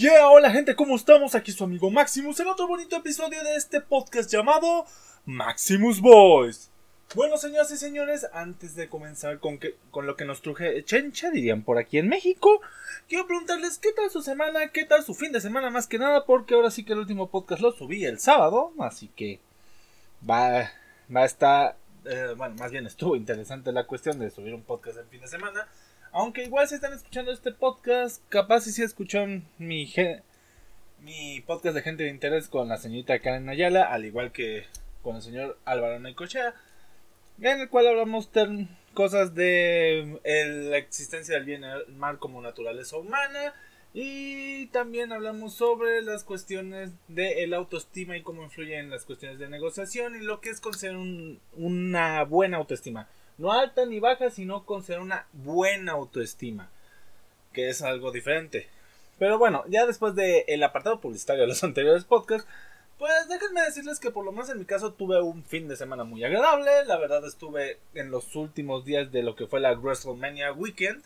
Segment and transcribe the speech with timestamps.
[0.00, 1.34] yeah, hola gente, ¿cómo estamos?
[1.34, 4.86] Aquí su amigo Maximus en otro bonito episodio de este podcast llamado
[5.26, 6.70] Maximus Boys.
[7.14, 9.60] Bueno, señoras y señores, antes de comenzar con,
[9.90, 12.62] con lo que nos truje chencha, dirían por aquí en México,
[13.10, 16.24] quiero preguntarles qué tal su semana, qué tal su fin de semana más que nada,
[16.24, 19.38] porque ahora sí que el último podcast lo subí el sábado, así que
[20.28, 20.72] va,
[21.14, 21.76] va a estar,
[22.06, 25.28] eh, bueno, más bien estuvo interesante la cuestión de subir un podcast el fin de
[25.28, 25.68] semana.
[26.12, 29.92] Aunque igual si están escuchando este podcast, capaz si sí escuchan mi,
[31.00, 34.64] mi podcast de gente de interés con la señorita Karen Ayala, al igual que
[35.04, 36.54] con el señor Álvaro Necochea,
[37.40, 38.28] en el cual hablamos
[38.92, 43.54] cosas de la existencia del bien y el mal como naturaleza humana
[43.94, 49.38] y también hablamos sobre las cuestiones de el autoestima y cómo influye en las cuestiones
[49.38, 50.98] de negociación y lo que es considerar
[51.52, 53.08] una buena autoestima.
[53.40, 56.68] No alta ni baja, sino considerar una buena autoestima.
[57.54, 58.68] Que es algo diferente.
[59.18, 62.46] Pero bueno, ya después del apartado publicitario de los anteriores podcasts,
[62.98, 66.04] pues déjenme decirles que por lo menos en mi caso tuve un fin de semana
[66.04, 66.84] muy agradable.
[66.84, 71.02] La verdad estuve en los últimos días de lo que fue la WrestleMania Weekend.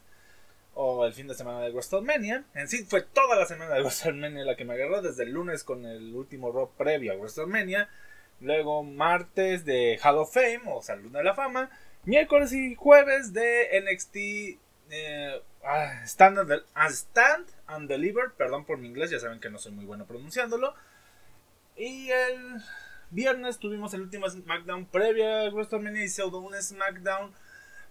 [0.75, 2.43] O el fin de semana de WrestleMania.
[2.55, 5.03] En sí fue toda la semana de WrestleMania la que me agarró.
[5.03, 7.89] Desde el lunes con el último Raw previo a WrestleMania.
[8.41, 11.71] Luego martes de Hall of Fame o Salud de la Fama
[12.05, 14.17] miércoles y jueves de NXT
[14.91, 19.51] eh, ah, Stand, and, ah, Stand and Deliver, perdón por mi inglés, ya saben que
[19.51, 20.75] no soy muy bueno pronunciándolo.
[21.77, 22.63] Y el
[23.11, 27.33] viernes tuvimos el último SmackDown previa a WrestleMania y pseudo un SmackDown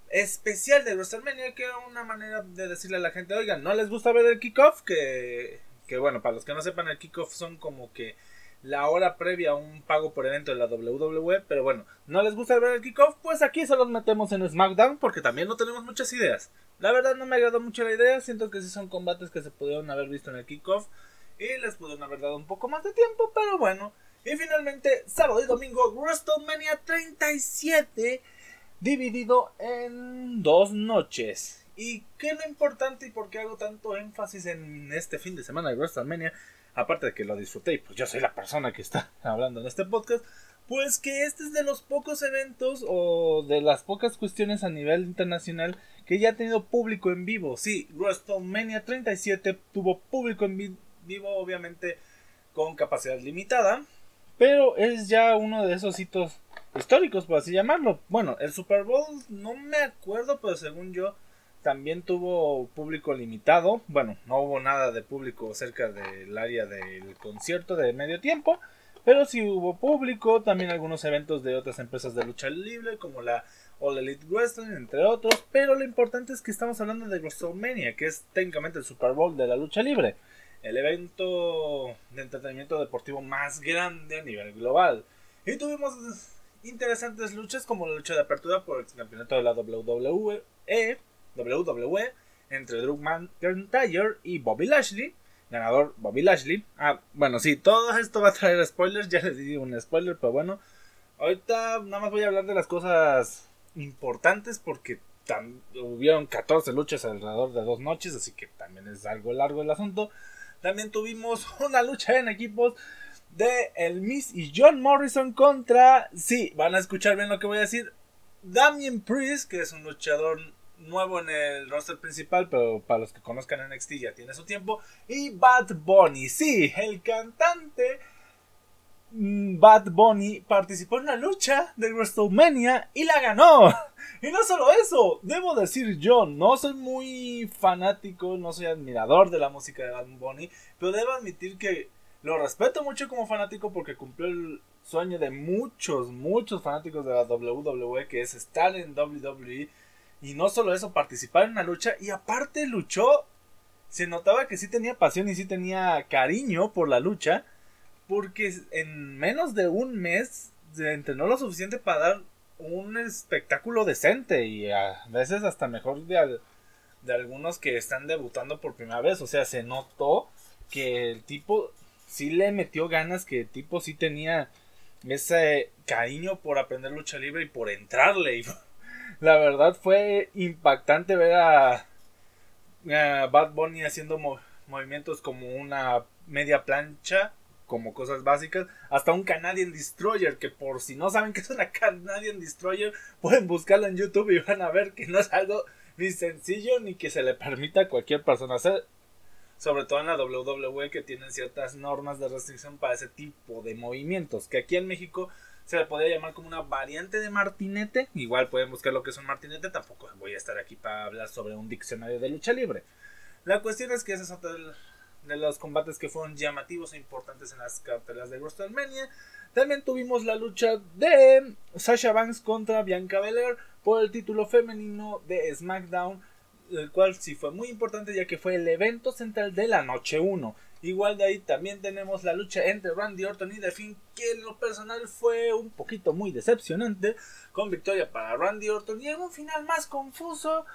[0.09, 3.89] especial de WrestleMania, que era una manera de decirle a la gente, oigan, ¿no les
[3.89, 4.83] gusta ver el kickoff?
[4.83, 8.15] Que, que bueno, para los que no sepan, el kickoff son como que
[8.63, 12.33] la hora previa a un pago por evento de la WWE, pero bueno, ¿no les
[12.33, 13.17] gusta ver el kickoff?
[13.21, 16.49] Pues aquí se los metemos en SmackDown porque también no tenemos muchas ideas.
[16.79, 19.51] La verdad no me agradó mucho la idea, siento que sí son combates que se
[19.51, 20.87] pudieron haber visto en el kickoff
[21.37, 23.93] y les pudieron haber dado un poco más de tiempo, pero bueno.
[24.25, 28.21] Y finalmente, sábado y domingo, WrestleMania 37,
[28.79, 31.65] dividido en dos noches.
[31.75, 35.43] ¿Y qué es lo importante y por qué hago tanto énfasis en este fin de
[35.43, 36.31] semana de WrestleMania?
[36.75, 39.67] Aparte de que lo disfruté y pues yo soy la persona que está hablando en
[39.67, 40.23] este podcast,
[40.67, 45.03] pues que este es de los pocos eventos o de las pocas cuestiones a nivel
[45.03, 47.57] internacional que ya ha tenido público en vivo.
[47.57, 51.97] Sí, WrestleMania 37 tuvo público en vivo, obviamente
[52.53, 53.83] con capacidad limitada,
[54.37, 56.39] pero es ya uno de esos hitos
[56.75, 57.99] históricos, por así llamarlo.
[58.09, 61.15] Bueno, el Super Bowl no me acuerdo, pero según yo
[61.63, 63.81] también tuvo público limitado.
[63.87, 68.59] Bueno, no hubo nada de público cerca del área del concierto de medio tiempo.
[69.05, 73.43] Pero sí hubo público, también algunos eventos de otras empresas de lucha libre, como la
[73.79, 75.45] All Elite Wrestling, entre otros.
[75.51, 79.35] Pero lo importante es que estamos hablando de WrestleMania, que es técnicamente el Super Bowl
[79.35, 80.15] de la lucha libre.
[80.61, 85.03] El evento de entretenimiento deportivo más grande a nivel global.
[85.45, 85.93] Y tuvimos
[86.63, 90.43] interesantes luchas como la lucha de apertura por el campeonato de la WWE
[91.35, 92.13] WWE
[92.49, 95.15] entre Drew McIntyre y Bobby Lashley.
[95.49, 96.65] Ganador Bobby Lashley.
[96.77, 99.09] Ah, bueno, sí, todo esto va a traer spoilers.
[99.09, 100.59] Ya les di un spoiler, pero bueno.
[101.19, 104.99] Ahorita nada más voy a hablar de las cosas importantes porque
[105.81, 110.09] hubieron 14 luchas alrededor de dos noches, así que también es algo largo el asunto.
[110.61, 112.73] También tuvimos una lucha en equipos
[113.35, 117.57] de el Miss y John Morrison contra, sí, van a escuchar bien lo que voy
[117.57, 117.93] a decir,
[118.43, 120.39] Damien Priest, que es un luchador
[120.87, 124.79] nuevo en el roster principal, pero para los que conozcan NXT ya tiene su tiempo.
[125.07, 127.99] Y Bad Bunny, sí, el cantante
[129.11, 133.73] mm, Bad Bunny participó en una lucha de WrestleMania y la ganó.
[134.21, 139.39] Y no solo eso, debo decir yo, no soy muy fanático, no soy admirador de
[139.39, 140.49] la música de Bad Bunny,
[140.79, 141.89] pero debo admitir que
[142.21, 147.23] lo respeto mucho como fanático porque cumplió el sueño de muchos, muchos fanáticos de la
[147.23, 149.69] WWE, que es estar en WWE
[150.23, 153.25] y no solo eso, participar en una lucha y aparte luchó.
[153.89, 157.45] Se notaba que sí tenía pasión y sí tenía cariño por la lucha.
[158.07, 162.21] Porque en menos de un mes entrenó lo suficiente para dar
[162.57, 166.39] un espectáculo decente y a veces hasta mejor de,
[167.01, 169.21] de algunos que están debutando por primera vez.
[169.21, 170.29] O sea, se notó
[170.69, 171.71] que el tipo
[172.07, 174.49] sí le metió ganas, que el tipo sí tenía
[175.05, 178.43] ese cariño por aprender lucha libre y por entrarle.
[179.23, 181.85] La verdad fue impactante ver a,
[182.83, 184.19] Bad Bunny haciendo
[184.67, 187.31] movimientos como una media plancha,
[187.65, 191.71] como cosas básicas, hasta un Canadian Destroyer, que por si no saben que es una
[191.71, 192.91] Canadian Destroyer,
[193.21, 195.63] pueden buscarlo en YouTube y van a ver que no es algo
[195.95, 198.85] ni sencillo ni que se le permita a cualquier persona hacer.
[199.57, 203.73] sobre todo en la WWE que tienen ciertas normas de restricción para ese tipo de
[203.73, 205.29] movimientos, que aquí en México
[205.65, 209.17] se le podría llamar como una variante de martinete, igual pueden buscar lo que es
[209.17, 212.83] un martinete, tampoco voy a estar aquí para hablar sobre un diccionario de lucha libre.
[213.45, 214.51] La cuestión es que ese es otro
[215.25, 219.09] de los combates que fueron llamativos e importantes en las cartelas de WrestleMania.
[219.53, 225.53] También tuvimos la lucha de Sasha Banks contra Bianca Belair por el título femenino de
[225.55, 226.21] SmackDown,
[226.71, 230.19] el cual sí fue muy importante ya que fue el evento central de la noche
[230.19, 230.55] 1.
[230.83, 234.41] Igual de ahí también tenemos la lucha entre Randy Orton y The Finn, que en
[234.43, 237.15] lo personal fue un poquito muy decepcionante,
[237.53, 240.65] con victoria para Randy Orton y en un final más confuso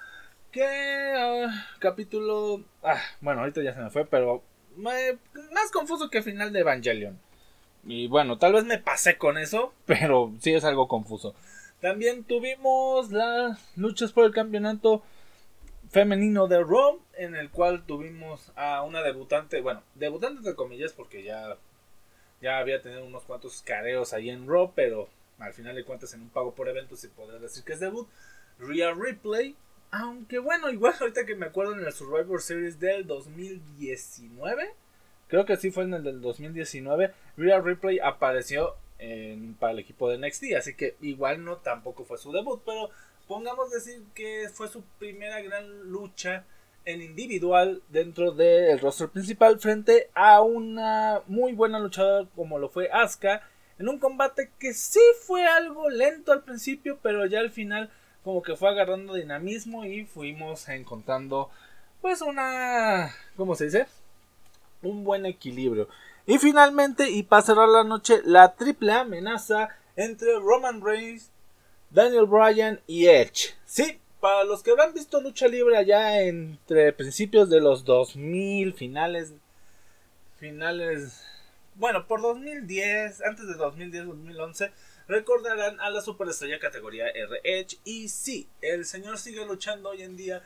[0.50, 2.64] que ah, capítulo...
[2.82, 4.42] Ah, bueno, ahorita ya se me fue, pero
[4.76, 7.20] más confuso que final de Evangelion.
[7.84, 11.34] Y bueno, tal vez me pasé con eso, pero sí es algo confuso.
[11.82, 15.02] También tuvimos las luchas por el campeonato
[15.90, 21.22] femenino de Raw, en el cual tuvimos a una debutante, bueno, debutante de comillas porque
[21.22, 21.56] ya,
[22.40, 25.08] ya había tenido unos cuantos careos ahí en Raw, pero
[25.38, 28.08] al final de cuentas en un pago por evento se podría decir que es debut.
[28.58, 29.56] Rhea Ripley,
[29.90, 34.70] aunque bueno, igual ahorita que me acuerdo en el Survivor Series del 2019,
[35.28, 38.74] creo que sí fue en el del 2019, Rhea Ripley apareció
[39.60, 42.90] para el equipo de NXT, así que igual no tampoco fue su debut, pero
[43.28, 46.44] pongamos decir que fue su primera gran lucha
[46.86, 52.88] en individual dentro del roster principal frente a una muy buena luchadora como lo fue
[52.90, 53.42] Asuka
[53.78, 57.90] en un combate que sí fue algo lento al principio pero ya al final
[58.24, 61.50] como que fue agarrando dinamismo y fuimos encontrando
[62.00, 63.86] pues una ¿cómo se dice?
[64.80, 65.88] un buen equilibrio
[66.26, 71.30] y finalmente y para cerrar la noche la triple amenaza entre Roman Reigns
[71.90, 73.54] Daniel Bryan y Edge.
[73.64, 79.32] Sí, para los que habrán visto lucha libre allá entre principios de los 2000, finales,
[80.38, 81.24] finales,
[81.74, 84.70] bueno, por 2010, antes de 2010-2011,
[85.06, 87.78] recordarán a la superestrella categoría R Edge.
[87.84, 90.42] Y sí, el señor sigue luchando hoy en día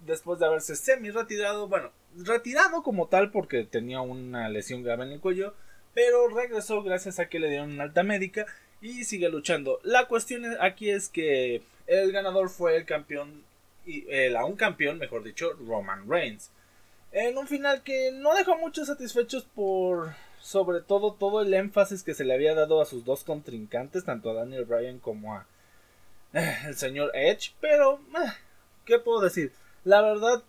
[0.00, 5.12] después de haberse semi retirado, bueno, retirado como tal porque tenía una lesión grave en
[5.12, 5.54] el cuello,
[5.94, 8.46] pero regresó gracias a que le dieron una alta médica
[8.84, 9.80] y sigue luchando.
[9.82, 13.42] La cuestión aquí es que el ganador fue el campeón,
[13.86, 16.50] y el aún campeón, mejor dicho, Roman Reigns.
[17.10, 22.12] En un final que no dejó muchos satisfechos por sobre todo todo el énfasis que
[22.12, 25.46] se le había dado a sus dos contrincantes, tanto a Daniel Bryan como a
[26.34, 28.32] eh, el señor Edge, pero eh,
[28.84, 29.52] ¿qué puedo decir?
[29.84, 30.42] La verdad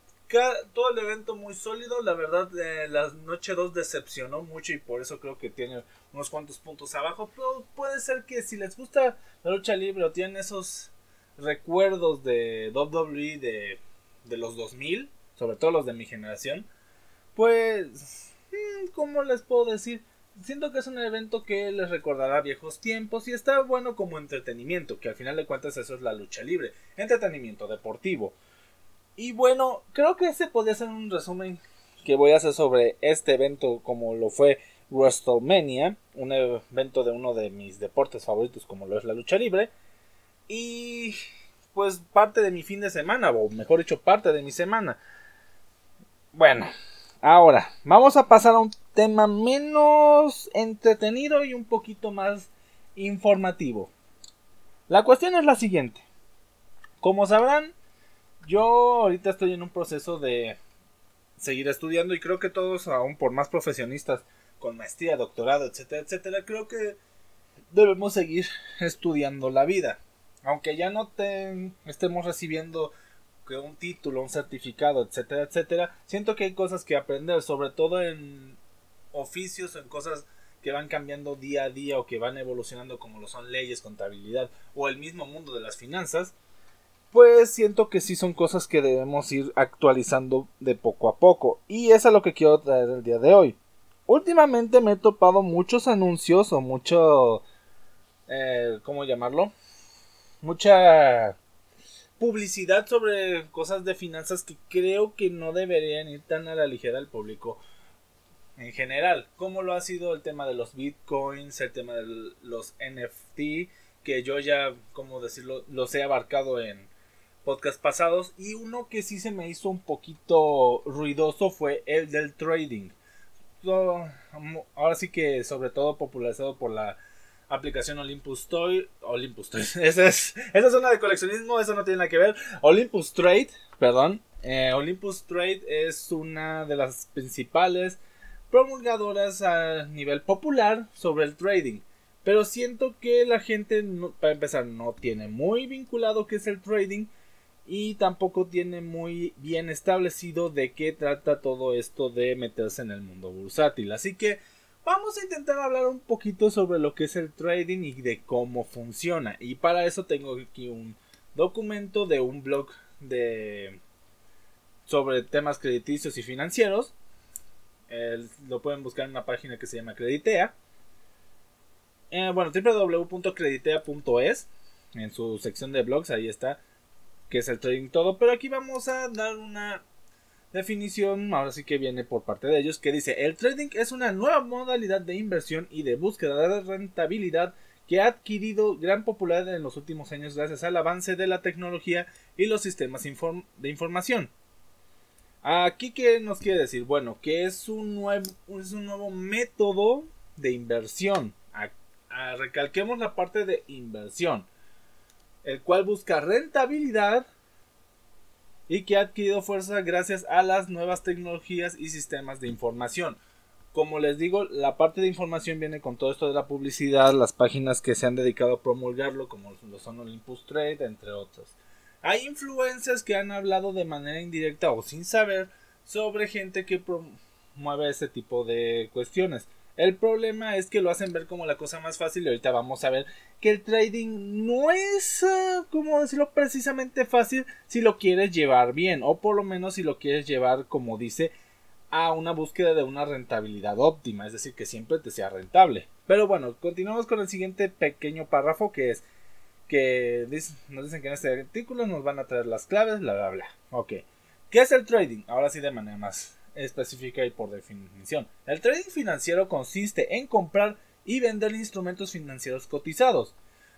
[0.73, 2.01] todo el evento muy sólido.
[2.01, 5.83] La verdad, eh, la noche 2 decepcionó mucho y por eso creo que tiene
[6.13, 7.29] unos cuantos puntos abajo.
[7.35, 10.91] Pero puede ser que si les gusta la lucha libre o tienen esos
[11.37, 13.79] recuerdos de WWE de,
[14.25, 16.65] de los 2000, sobre todo los de mi generación,
[17.35, 20.01] pues, mm, ¿cómo les puedo decir?
[20.41, 24.99] Siento que es un evento que les recordará viejos tiempos y está bueno como entretenimiento,
[24.99, 28.33] que al final de cuentas eso es la lucha libre, entretenimiento deportivo.
[29.15, 31.59] Y bueno, creo que ese podría ser un resumen
[32.03, 34.59] que voy a hacer sobre este evento como lo fue
[34.89, 39.69] WrestleMania, un evento de uno de mis deportes favoritos como lo es la lucha libre.
[40.47, 41.15] Y
[41.73, 44.97] pues parte de mi fin de semana, o mejor dicho, parte de mi semana.
[46.31, 46.67] Bueno,
[47.21, 52.49] ahora vamos a pasar a un tema menos entretenido y un poquito más
[52.95, 53.89] informativo.
[54.87, 56.01] La cuestión es la siguiente.
[56.99, 57.73] Como sabrán,
[58.47, 60.57] yo ahorita estoy en un proceso de
[61.37, 64.21] seguir estudiando y creo que todos, aún por más profesionistas
[64.59, 66.95] con maestría, doctorado, etcétera, etcétera, creo que
[67.71, 68.45] debemos seguir
[68.79, 69.99] estudiando la vida.
[70.43, 71.11] Aunque ya no
[71.85, 72.91] estemos recibiendo
[73.63, 78.57] un título, un certificado, etcétera, etcétera, siento que hay cosas que aprender, sobre todo en
[79.11, 80.25] oficios, en cosas
[80.61, 84.49] que van cambiando día a día o que van evolucionando como lo son leyes, contabilidad
[84.73, 86.33] o el mismo mundo de las finanzas
[87.15, 91.61] pues siento que sí son cosas que debemos ir actualizando de poco a poco.
[91.65, 93.55] Y eso es lo que quiero traer el día de hoy.
[94.05, 97.41] Últimamente me he topado muchos anuncios o mucho...
[98.27, 99.53] Eh, ¿Cómo llamarlo?
[100.41, 101.37] Mucha
[102.19, 106.97] publicidad sobre cosas de finanzas que creo que no deberían ir tan a la ligera
[106.97, 107.57] al público
[108.57, 109.29] en general.
[109.37, 113.71] Como lo ha sido el tema de los bitcoins, el tema de los NFT,
[114.03, 116.93] que yo ya, como decirlo, los he abarcado en
[117.45, 122.33] podcast pasados y uno que sí se me hizo un poquito ruidoso fue el del
[122.33, 122.89] trading.
[124.75, 126.97] ahora sí que sobre todo popularizado por la
[127.47, 131.99] aplicación Olympus Toy, Olympus Toy, esa es, esa es una de coleccionismo, eso no tiene
[131.99, 132.35] nada que ver.
[132.61, 133.49] Olympus Trade,
[133.79, 137.97] perdón, Eh, Olympus Trade es una de las principales
[138.51, 141.79] promulgadoras a nivel popular sobre el trading.
[142.23, 143.83] Pero siento que la gente,
[144.19, 147.05] para empezar, no tiene muy vinculado qué es el trading
[147.67, 153.01] y tampoco tiene muy bien establecido de qué trata todo esto de meterse en el
[153.01, 153.91] mundo bursátil.
[153.91, 154.39] Así que
[154.83, 158.65] vamos a intentar hablar un poquito sobre lo que es el trading y de cómo
[158.65, 159.35] funciona.
[159.39, 160.95] Y para eso tengo aquí un
[161.33, 162.69] documento de un blog
[162.99, 163.79] de
[164.85, 166.93] sobre temas crediticios y financieros.
[168.47, 170.53] lo pueden buscar en una página que se llama Creditea.
[172.11, 174.47] Eh, bueno, www.creditea.es.
[174.93, 176.59] En su sección de blogs, ahí está.
[177.29, 178.17] Que es el trading todo.
[178.17, 179.83] Pero aquí vamos a dar una
[180.53, 181.33] definición.
[181.33, 182.79] Ahora sí que viene por parte de ellos.
[182.79, 187.53] Que dice: El trading es una nueva modalidad de inversión y de búsqueda de rentabilidad
[187.87, 192.07] que ha adquirido gran popularidad en los últimos años gracias al avance de la tecnología
[192.35, 194.29] y los sistemas de información.
[195.43, 196.83] Aquí, ¿qué nos quiere decir?
[196.85, 198.25] Bueno, que es un nuevo,
[198.59, 200.03] es un nuevo método
[200.35, 201.35] de inversión
[202.37, 204.45] recalquemos la parte de inversión,
[205.45, 207.25] el cual busca rentabilidad
[208.67, 213.17] y que ha adquirido fuerza gracias a las nuevas tecnologías y sistemas de información.
[213.73, 217.33] Como les digo, la parte de información viene con todo esto de la publicidad, las
[217.33, 221.49] páginas que se han dedicado a promulgarlo, como lo son Olympus Trade, entre otros.
[222.01, 225.49] Hay influencers que han hablado de manera indirecta o sin saber
[225.83, 229.47] sobre gente que promueve ese tipo de cuestiones.
[229.77, 232.83] El problema es que lo hacen ver como la cosa más fácil y ahorita vamos
[232.85, 233.05] a ver
[233.41, 239.01] que el trading no es, uh, como decirlo, precisamente fácil si lo quieres llevar bien
[239.03, 241.31] o por lo menos si lo quieres llevar, como dice,
[241.91, 245.87] a una búsqueda de una rentabilidad óptima, es decir, que siempre te sea rentable.
[246.07, 249.03] Pero bueno, continuamos con el siguiente pequeño párrafo que es
[249.67, 250.27] que
[250.69, 253.45] nos dicen que en este artículo nos van a traer las claves, bla, bla, bla.
[253.71, 253.93] Ok.
[254.49, 255.23] ¿Qué es el trading?
[255.27, 258.27] Ahora sí de manera más específica y por definición.
[258.45, 263.35] El trading financiero consiste en comprar y vender instrumentos financieros cotizados.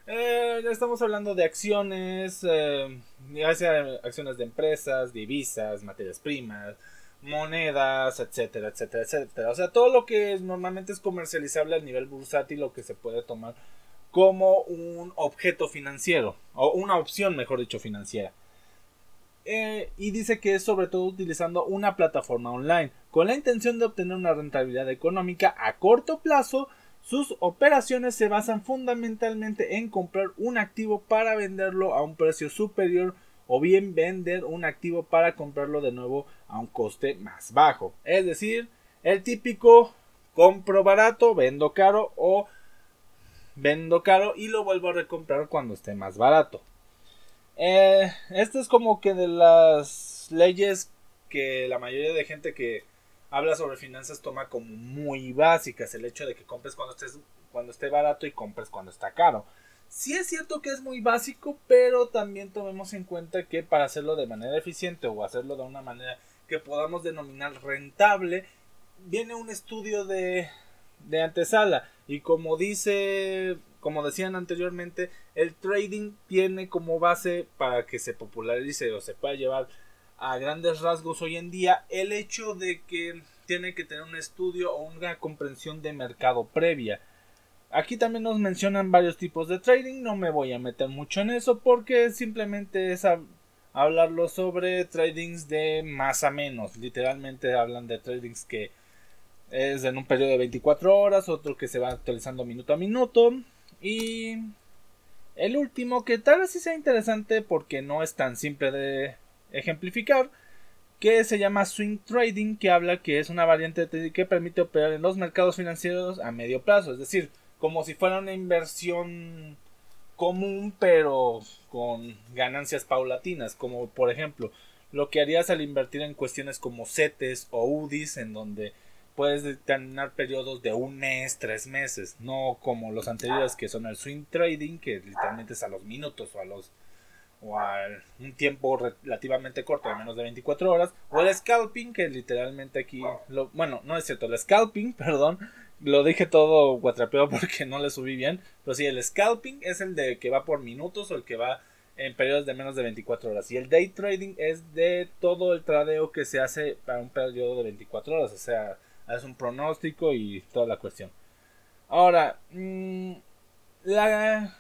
[0.08, 3.02] Eh, estamos hablando de acciones, eh,
[3.34, 6.76] ya sea acciones de empresas, divisas, materias primas,
[7.22, 9.50] monedas, etcétera, etcétera, etcétera.
[9.52, 13.22] O sea, todo lo que normalmente es comercializable a nivel bursátil, lo que se puede
[13.22, 13.56] tomar
[14.12, 18.32] como un objeto financiero, o una opción, mejor dicho, financiera.
[19.50, 23.86] Eh, y dice que es sobre todo utilizando una plataforma online con la intención de
[23.86, 26.68] obtener una rentabilidad económica a corto plazo.
[27.02, 33.16] Sus operaciones se basan fundamentalmente en comprar un activo para venderlo a un precio superior
[33.48, 37.94] o bien vender un activo para comprarlo de nuevo a un coste más bajo.
[38.04, 38.68] Es decir,
[39.02, 39.94] el típico
[40.34, 42.48] compro barato, vendo caro o
[43.56, 46.62] vendo caro y lo vuelvo a recomprar cuando esté más barato.
[47.58, 50.92] Eh, esto es como que de las leyes
[51.30, 52.84] que la mayoría de gente que
[53.32, 55.94] habla sobre finanzas toma como muy básicas.
[55.94, 57.20] El hecho de que compres cuando, estés,
[57.52, 59.46] cuando esté barato y compres cuando está caro.
[59.90, 64.16] Sí es cierto que es muy básico, pero también tomemos en cuenta que para hacerlo
[64.16, 68.46] de manera eficiente o hacerlo de una manera que podamos denominar rentable,
[69.06, 70.50] viene un estudio de,
[71.08, 71.90] de antesala.
[72.08, 73.58] Y como dice
[73.88, 79.36] como decían anteriormente, el trading tiene como base para que se popularice o se pueda
[79.36, 79.70] llevar
[80.18, 84.76] a grandes rasgos hoy en día el hecho de que tiene que tener un estudio
[84.76, 87.00] o una comprensión de mercado previa.
[87.72, 91.30] Aquí también nos mencionan varios tipos de trading, no me voy a meter mucho en
[91.30, 93.08] eso porque simplemente es
[93.72, 96.76] hablarlo sobre tradings de más a menos.
[96.76, 98.70] Literalmente hablan de tradings que
[99.50, 103.32] es en un periodo de 24 horas, otro que se va actualizando minuto a minuto,
[103.82, 104.38] y
[105.36, 109.16] el último, que tal vez sí sea interesante porque no es tan simple de
[109.52, 110.30] ejemplificar,
[111.00, 115.04] que se llama Swing Trading, que habla que es una variante que permite operar en
[115.04, 117.30] los mercados financieros a medio plazo, es decir,
[117.60, 119.58] como si fuera una inversión
[120.16, 124.52] común pero con ganancias paulatinas, como por ejemplo
[124.92, 128.74] lo que harías al invertir en cuestiones como CETES o UDIs, en donde
[129.18, 133.96] puedes determinar periodos de un mes, tres meses, no como los anteriores que son el
[133.96, 136.72] swing trading, que literalmente es a los minutos o a los
[137.42, 137.78] o a
[138.20, 143.02] un tiempo relativamente corto, de menos de 24 horas, o el scalping, que literalmente aquí,
[143.28, 145.40] lo, bueno, no es cierto, el scalping, perdón,
[145.82, 149.96] lo dije todo guatrapeado porque no le subí bien, pero sí, el scalping es el
[149.96, 151.62] de que va por minutos o el que va
[151.96, 155.64] en periodos de menos de 24 horas, y el day trading es de todo el
[155.64, 158.78] tradeo que se hace para un periodo de 24 horas, o sea,
[159.16, 161.12] es un pronóstico y toda la cuestión.
[161.90, 163.14] Ahora, mm,
[163.84, 164.58] la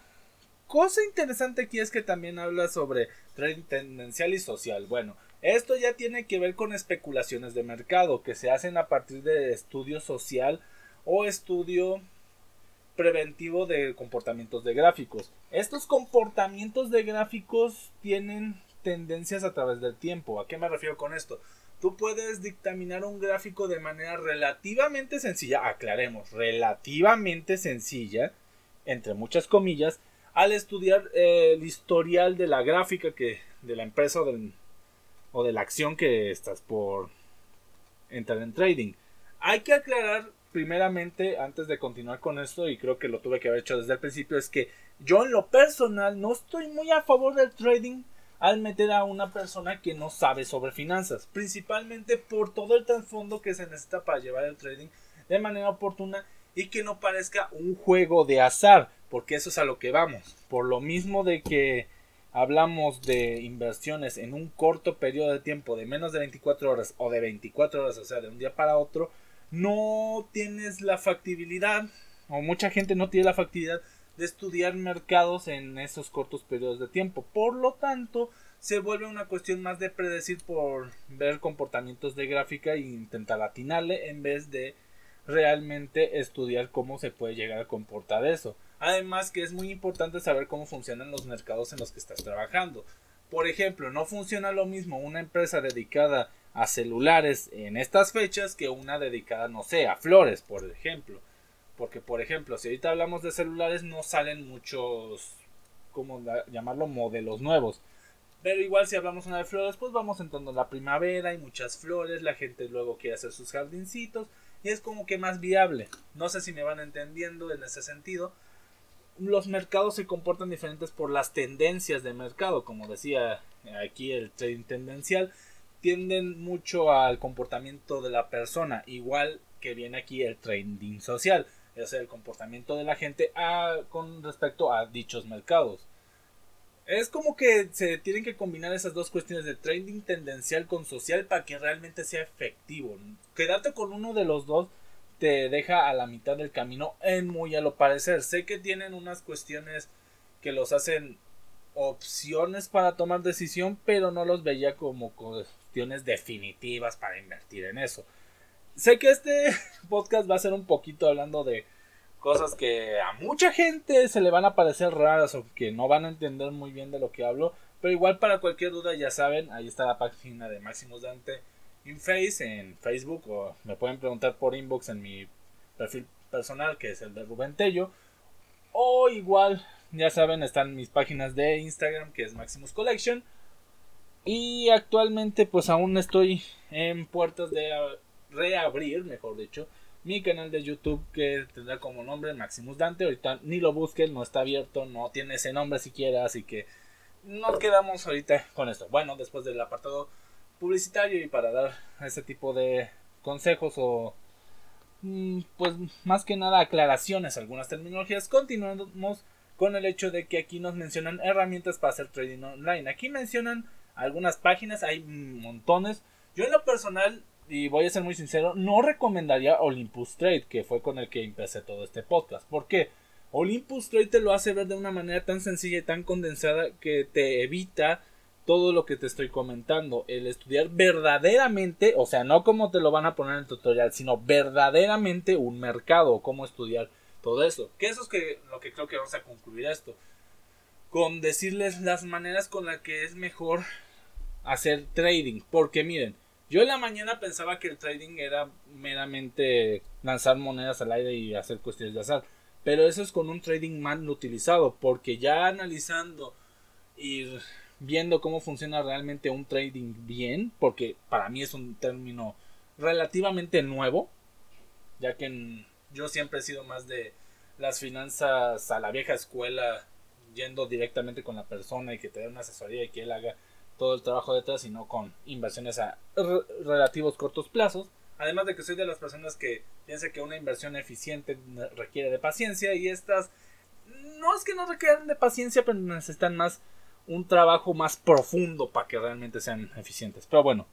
[0.67, 4.85] cosa interesante aquí es que también habla sobre trading tendencial y social.
[4.87, 9.21] Bueno, Esto ya tiene que ver con especulaciones de mercado que se hacen a partir
[9.21, 10.59] de estudio social
[11.05, 12.01] o estudio
[12.95, 15.31] preventivo de comportamientos de gráficos.
[15.51, 20.41] Estos comportamientos de gráficos tienen tendencias a través del tiempo.
[20.41, 21.39] ¿A qué me refiero con esto?
[21.81, 28.33] Tú puedes dictaminar un gráfico de manera relativamente sencilla, aclaremos, relativamente sencilla,
[28.85, 29.99] entre muchas comillas,
[30.33, 34.21] al estudiar eh, el historial de la gráfica que de la empresa
[35.31, 37.09] o de la acción que estás por
[38.09, 38.93] entrar en trading.
[39.39, 43.49] Hay que aclarar primeramente, antes de continuar con esto, y creo que lo tuve que
[43.49, 44.69] haber hecho desde el principio, es que
[44.99, 48.01] yo en lo personal no estoy muy a favor del trading
[48.39, 53.41] al meter a una persona que no sabe sobre finanzas, principalmente por todo el trasfondo
[53.41, 54.87] que se necesita para llevar el trading
[55.27, 56.25] de manera oportuna
[56.55, 60.35] y que no parezca un juego de azar, porque eso es a lo que vamos.
[60.49, 61.87] Por lo mismo de que
[62.31, 67.09] hablamos de inversiones en un corto periodo de tiempo de menos de 24 horas o
[67.09, 69.11] de 24 horas, o sea, de un día para otro,
[69.49, 71.85] no tienes la factibilidad,
[72.27, 73.81] o mucha gente no tiene la factibilidad
[74.17, 77.25] de estudiar mercados en esos cortos periodos de tiempo.
[77.33, 82.73] Por lo tanto, se vuelve una cuestión más de predecir por ver comportamientos de gráfica
[82.73, 84.75] e intentar atinarle en vez de
[85.27, 88.55] realmente estudiar cómo se puede llegar a comportar eso.
[88.79, 92.85] Además que es muy importante saber cómo funcionan los mercados en los que estás trabajando.
[93.29, 98.69] Por ejemplo, no funciona lo mismo una empresa dedicada a celulares en estas fechas que
[98.69, 101.21] una dedicada, no sé, a flores, por ejemplo.
[101.77, 105.33] Porque, por ejemplo, si ahorita hablamos de celulares, no salen muchos,
[105.91, 106.87] ¿cómo llamarlo?
[106.87, 107.81] Modelos nuevos.
[108.43, 112.21] Pero igual si hablamos una de flores, pues vamos entrando la primavera, hay muchas flores,
[112.21, 114.27] la gente luego quiere hacer sus jardincitos
[114.63, 115.89] y es como que más viable.
[116.15, 118.31] No sé si me van entendiendo en ese sentido.
[119.19, 123.41] Los mercados se comportan diferentes por las tendencias de mercado, como decía
[123.83, 125.33] aquí el trading tendencial
[125.81, 131.47] tienden mucho al comportamiento de la persona, igual que viene aquí el trading social,
[131.83, 133.31] es el comportamiento de la gente
[133.89, 135.85] con respecto a dichos mercados.
[136.85, 141.25] Es como que se tienen que combinar esas dos cuestiones de trading tendencial con social
[141.25, 142.97] para que realmente sea efectivo.
[143.35, 144.69] Quedarte con uno de los dos
[145.19, 148.21] te deja a la mitad del camino en muy a lo parecer.
[148.23, 149.89] Sé que tienen unas cuestiones
[150.41, 151.17] que los hacen
[151.73, 158.05] opciones para tomar decisión, pero no los veía como cuestiones definitivas para invertir en eso.
[158.77, 159.47] Sé que este
[159.89, 161.65] podcast va a ser un poquito hablando de
[162.19, 166.05] cosas que a mucha gente se le van a parecer raras o que no van
[166.05, 169.51] a entender muy bien de lo que hablo, pero igual para cualquier duda ya saben,
[169.51, 171.41] ahí está la página de Maximus Dante
[171.85, 175.27] en Face, en Facebook, o me pueden preguntar por inbox en mi
[175.75, 177.89] perfil personal que es el de Rubén Tello,
[178.73, 183.23] o igual ya saben, están mis páginas de Instagram, que es Maximus Collection.
[184.25, 187.71] Y actualmente, pues aún estoy en puertas de
[188.31, 189.67] reabrir, mejor dicho,
[190.03, 193.03] mi canal de YouTube que tendrá como nombre Maximus Dante.
[193.03, 196.65] Ahorita ni lo busquen, no está abierto, no tiene ese nombre siquiera, así que
[197.23, 198.87] nos quedamos ahorita con esto.
[198.89, 200.09] Bueno, después del apartado
[200.59, 202.89] publicitario y para dar ese tipo de
[203.21, 204.13] consejos o
[205.01, 205.73] mm, pues
[206.05, 209.25] más que nada aclaraciones algunas terminologías, continuamos
[209.57, 212.89] con el hecho de que aquí nos mencionan herramientas para hacer trading online.
[212.89, 216.03] Aquí mencionan algunas páginas, hay montones.
[216.35, 220.63] Yo en lo personal, y voy a ser muy sincero, no recomendaría Olympus Trade, que
[220.63, 222.47] fue con el que empecé todo este podcast.
[222.47, 222.89] ¿Por qué?
[223.31, 227.07] Olympus Trade te lo hace ver de una manera tan sencilla y tan condensada que
[227.11, 228.01] te evita
[228.45, 230.05] todo lo que te estoy comentando.
[230.07, 233.91] El estudiar verdaderamente, o sea, no como te lo van a poner en el tutorial,
[233.91, 236.89] sino verdaderamente un mercado, cómo estudiar
[237.21, 237.69] todo eso.
[237.77, 239.95] Que eso es que, lo que creo que vamos a concluir esto.
[240.89, 243.65] Con decirles las maneras con las que es mejor
[244.45, 245.41] hacer trading.
[245.51, 246.15] Porque miren,
[246.49, 251.35] yo en la mañana pensaba que el trading era meramente lanzar monedas al aire y
[251.35, 252.23] hacer cuestiones de azar.
[252.63, 254.75] Pero eso es con un trading mal utilizado.
[254.79, 256.33] Porque ya analizando
[256.95, 257.37] y
[257.79, 260.51] viendo cómo funciona realmente un trading bien.
[260.59, 262.35] Porque para mí es un término
[262.77, 264.09] relativamente nuevo.
[264.99, 267.13] Ya que yo siempre he sido más de
[267.57, 269.85] las finanzas a la vieja escuela,
[270.33, 273.35] yendo directamente con la persona y que te dé una asesoría y que él haga
[273.77, 275.97] todo el trabajo detrás, sino con inversiones a
[276.63, 277.87] relativos cortos plazos.
[278.17, 281.37] Además de que soy de las personas que piensa que una inversión eficiente
[281.75, 283.29] requiere de paciencia y estas
[284.19, 286.59] no es que no requieran de paciencia, pero necesitan más
[287.05, 290.27] un trabajo más profundo para que realmente sean eficientes.
[290.29, 290.67] Pero bueno,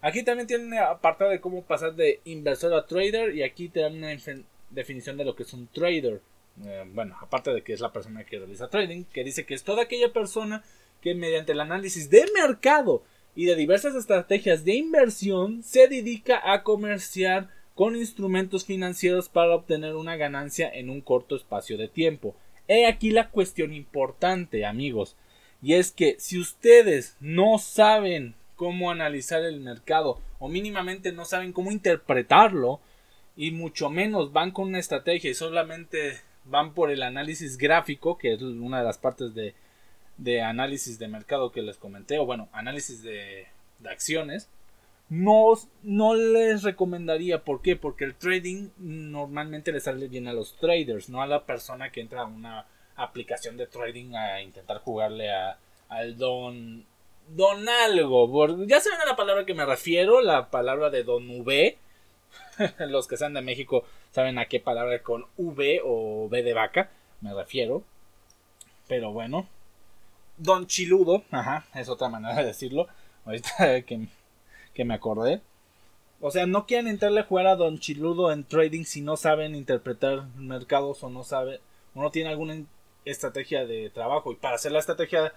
[0.00, 3.96] aquí también tienen apartado de cómo pasar de inversor a trader y aquí te dan
[3.96, 4.14] una
[4.70, 6.20] definición de lo que es un trader.
[6.64, 9.64] Eh, bueno, aparte de que es la persona que realiza trading, que dice que es
[9.64, 10.62] toda aquella persona
[11.00, 13.02] que mediante el análisis de mercado
[13.34, 19.94] y de diversas estrategias de inversión, se dedica a comerciar con instrumentos financieros para obtener
[19.94, 22.34] una ganancia en un corto espacio de tiempo.
[22.68, 25.16] He aquí la cuestión importante, amigos,
[25.62, 31.52] y es que si ustedes no saben cómo analizar el mercado o mínimamente no saben
[31.52, 32.80] cómo interpretarlo
[33.36, 38.34] y mucho menos van con una estrategia y solamente van por el análisis gráfico, que
[38.34, 39.54] es una de las partes de,
[40.22, 43.46] de análisis de mercado que les comenté, o bueno, análisis de,
[43.88, 44.48] acciones,
[45.08, 47.42] no, no les recomendaría.
[47.42, 47.76] ¿Por qué?
[47.76, 52.00] Porque el trading normalmente le sale bien a los traders, no a la persona que
[52.00, 56.86] entra a una aplicación de trading a intentar jugarle a, al don.
[57.28, 58.66] Don algo.
[58.66, 61.78] Ya saben a la palabra que me refiero, la palabra de don V.
[62.88, 66.90] Los que sean de México saben a qué palabra con V o V de vaca
[67.20, 67.84] me refiero.
[68.88, 69.48] Pero bueno.
[70.40, 72.88] Don Chiludo, ajá, es otra manera de decirlo.
[73.24, 74.08] Ahorita que
[74.74, 75.42] que me acordé.
[76.20, 79.54] O sea, no quieren entrarle a jugar a Don Chiludo en trading si no saben
[79.54, 81.60] interpretar mercados o no sabe
[81.94, 82.62] o no tiene alguna
[83.04, 84.32] estrategia de trabajo.
[84.32, 85.32] Y para hacer la estrategia